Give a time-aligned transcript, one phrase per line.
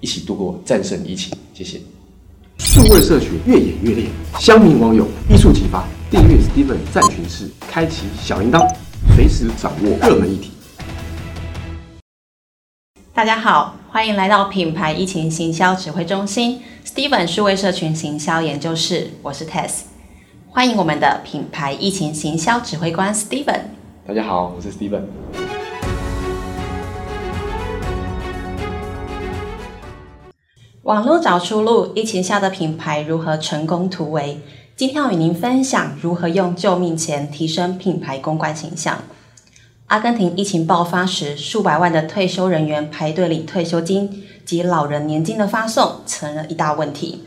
[0.00, 1.36] 一起度过战胜疫情。
[1.54, 1.80] 谢谢。
[2.58, 4.06] 数位社群越演越烈，
[4.38, 5.84] 乡民网友一触即发。
[6.10, 8.64] 订阅 Steven 战群室，开启小铃铛，
[9.14, 10.52] 随时掌握热门议题。
[13.12, 19.80] 大家好，欢迎来到品牌疫情行销指挥中心 Steven 数位社群行销研究室，我是 Tess，
[20.48, 23.60] 欢迎我们的品牌疫情行销指挥官 Steven。
[24.06, 25.45] 大家好，我是 Steven。
[30.86, 34.40] 网络找出路，疫情下的品牌如何成功突围？
[34.76, 39.02] 今天要与您分享如何用救命钱提升品牌公关形象。
[39.88, 47.24] 阿根廷疫情爆发时，数百万的退休人员排队领退休金及老人年金的发送成了一大问题，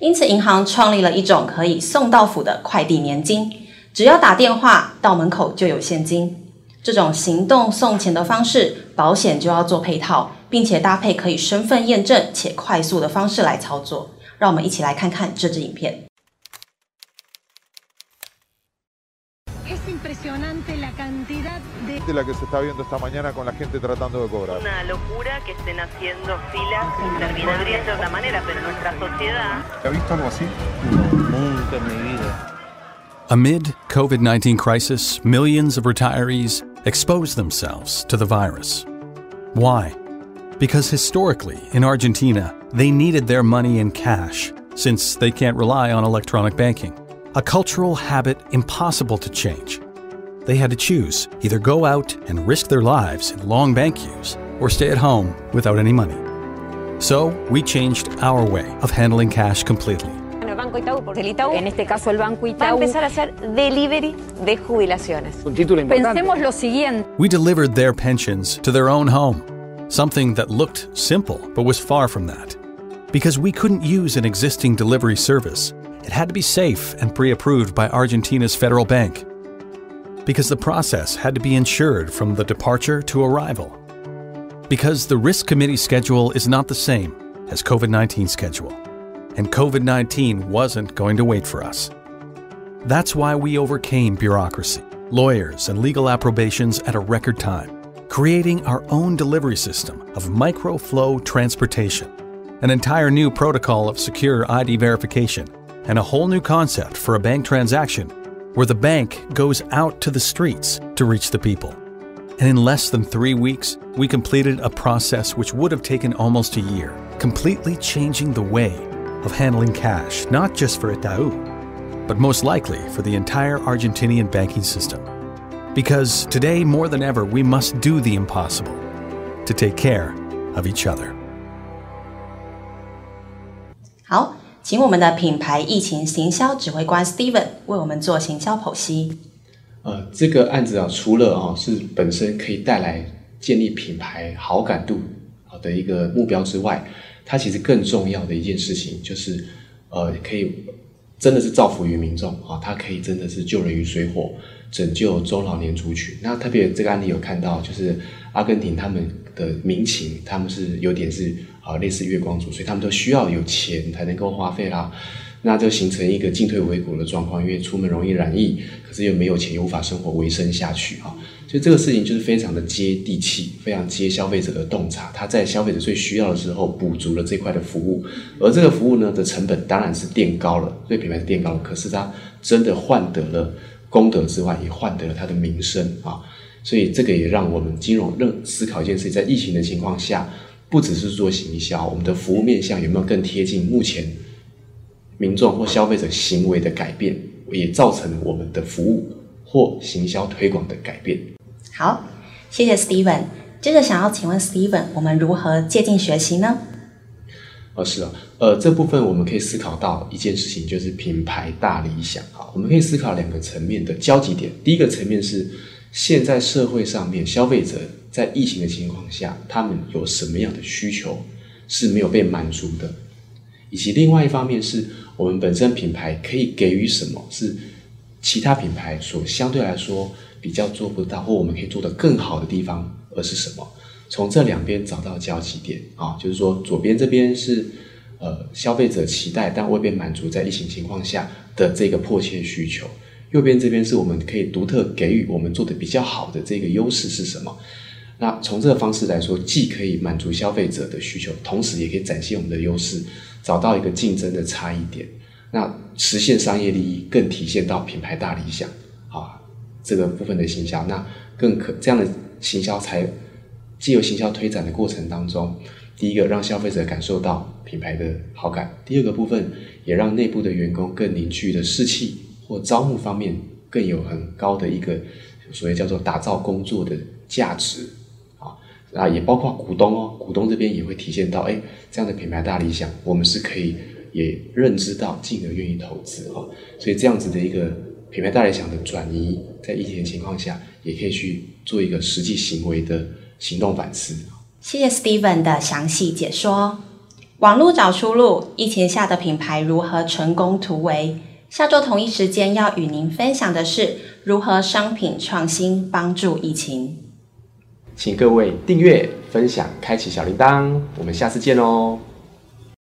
[0.00, 3.50] 因此银行创立了一种可以送到府的快递年金，
[3.94, 6.36] 只要打电话到门口就有现金。
[6.82, 14.09] 这种行动送钱的方式，保险就要做配套，并且搭配可以身份验证且快速的方式来操作。
[14.37, 16.05] 让我们一起来看看这支影片。
[22.05, 24.59] de la que se está viendo esta mañana con la gente tratando de cobrar.
[24.59, 26.85] Una locura que estén haciendo filas
[27.45, 29.63] Podría ser de otra manera, pero nuestra sociedad...
[29.83, 30.45] ¿Ha visto algo así?
[30.91, 32.49] No, nunca en mi vida.
[33.29, 38.85] Amid COVID-19 crisis, millions of retirees expose themselves to the virus.
[39.55, 39.96] Why?
[40.58, 46.04] Because historically, in Argentina, they needed their money in cash since they can't rely on
[46.04, 46.92] electronic banking,
[47.34, 49.80] a cultural habit impossible to change
[50.48, 54.38] they had to choose either go out and risk their lives in long bank queues
[54.60, 56.16] or stay at home without any money.
[57.00, 60.10] So we changed our way of handling cash completely.
[60.40, 63.04] El Banco Itaú, porque el Itaú, en este caso el Banco Itaú, va a empezar
[63.04, 65.36] a hacer delivery de jubilaciones.
[65.44, 66.14] Un título importante.
[66.14, 67.06] Pensemos lo siguiente.
[67.18, 69.42] We delivered their pensions to their own home,
[69.88, 72.56] something that looked simple but was far from that.
[73.12, 75.72] Because we couldn't use an existing delivery service,
[76.04, 79.24] it had to be safe and pre approved by Argentina's federal bank
[80.28, 83.70] because the process had to be insured from the departure to arrival.
[84.68, 87.16] Because the risk committee schedule is not the same
[87.48, 88.70] as COVID 19 schedule,
[89.36, 91.90] and COVID 19 wasn't going to wait for us.
[92.84, 97.77] That's why we overcame bureaucracy, lawyers, and legal approbations at a record time,
[98.08, 102.10] creating our own delivery system of microflow transportation,
[102.62, 105.46] an entire new protocol of secure ID verification,
[105.84, 108.08] and a whole new concept for a bank transaction
[108.54, 111.72] where the bank goes out to the streets to reach the people.
[112.40, 116.56] And in less than three weeks, we completed a process which would have taken almost
[116.56, 118.74] a year, completely changing the way
[119.24, 124.62] of handling cash, not just for Itaú, but most likely for the entire Argentinian banking
[124.62, 125.17] system.
[125.74, 128.74] Because today, more than ever, we must do the impossible
[129.46, 130.12] to take care
[130.56, 131.14] of each other.
[134.04, 139.18] 好，请我们的品牌疫情行销指挥官 Steven 为我们做行销剖析。
[139.82, 143.04] 呃，这个案子啊，除了啊是本身可以带来
[143.38, 145.00] 建立品牌好感度
[145.46, 146.84] 啊的一个目标之外，
[147.24, 149.46] 它其实更重要的一件事情就是，
[149.90, 150.64] 呃，可以
[151.18, 154.32] 真的是造福于民众啊，它可以真的是救人于水火，
[154.70, 156.16] 拯救中老年族群。
[156.22, 157.98] 那特别这个案例有看到，就是
[158.32, 161.34] 阿根廷他们的民情，他们是有点是。
[161.60, 164.90] 啊，类似月光族，所以他们都需要有钱才能够花费啦。
[165.42, 171.14] 那就形成一个进退维谷的状况，因为出门容易染疫，可是又没有钱，又无法生活维生下去啊。
[171.46, 175.12] 所以这个事情就是非常的接地气，非常接消费者的洞察。
[175.12, 178.02] 他在消费者最需要的时候补足了这块的服务，
[178.40, 181.60] 而这个服务呢的成本当然是垫高了，对品牌是垫高了。
[181.62, 182.10] 可是他
[182.40, 183.52] 真的换得了
[183.88, 186.20] 功德之外，也换得了他的名声啊。
[186.62, 190.28] 所以这个也让我们金融认思考一件事，在疫情的情况下，
[190.68, 194.04] 不只是做行销，我们的服务面向有没有更贴近目前？
[195.16, 197.16] 民众或消费者行为的改变，
[197.50, 199.10] 也造成我们的服务
[199.44, 201.18] 或行销推广的改变。
[201.74, 202.04] 好，
[202.50, 203.22] 谢谢 Steven。
[203.60, 206.58] 接着想要请问 Steven，我们如何借鉴学习呢？
[207.78, 212.50] 哦，是啊，呃，这部分我们可以思考到一件事情，就是品牌大理想啊。
[212.52, 214.50] 我们可以思考两个层面的交集点。
[214.64, 215.48] 第一个层面是
[215.92, 217.78] 现在社会上面消费者
[218.10, 221.24] 在疫情的情况下，他们有什么样的需求
[221.68, 222.92] 是没有被满足的，
[223.70, 224.84] 以及另外一方面是。
[225.18, 227.52] 我们本身品牌可以给予什么是
[228.22, 233.68] 其他品牌所相对来说比较做不到，或我们可以做得更好的地方，而是什么？
[234.08, 237.66] 从这两边找到交集点啊，就是说左边这边是
[238.18, 242.86] 呃消费者期待但未被满足在疫情情况下的这个迫切需求，
[243.32, 247.58] 右边这边是我们可以独特给予我们做的比较好的这个优势是什么？
[248.18, 253.02] 那从这个方式来说，既可以满足消费者的需求，同时也可以展现我们的优势。
[253.40, 255.06] 找到一个竞争的差异点，
[255.52, 258.68] 那实现商业利益，更体现到品牌大理想
[259.08, 259.40] 啊
[259.82, 262.06] 这个部分的行销，那更可这样的
[262.40, 263.08] 行销才
[263.78, 265.54] 既有行销推展的过程当中，
[265.96, 269.50] 第一个让消费者感受到品牌的好感，第二个部分
[269.84, 273.36] 也让内部的员工更凝聚的士气，或招募方面
[273.70, 274.98] 更有很高的一个
[275.52, 277.86] 所谓叫做打造工作的价值。
[278.38, 278.56] 啊，
[278.94, 283.76] 啊也包括股东哦，股东这边也会体现到，哎，这样的品牌大理想，我们是可以
[284.12, 286.50] 也认知到，进而愿意投资哦。
[286.78, 287.70] 所以这样子的一个
[288.10, 293.06] 品牌大理想的转移，在疫情的情况下，也可以去做一个实际行为的
[293.38, 294.14] 行动反思。
[294.60, 296.78] 谢谢 Steven 的详细解说。
[297.38, 301.18] 网络找出路，疫情下的品牌如何成功突围？
[301.48, 306.98] 下周同一时间要与您分享的是如何商品创新帮助疫情。
[307.96, 311.98] 请各位订阅、分享、开启小铃铛，我们下次见喽！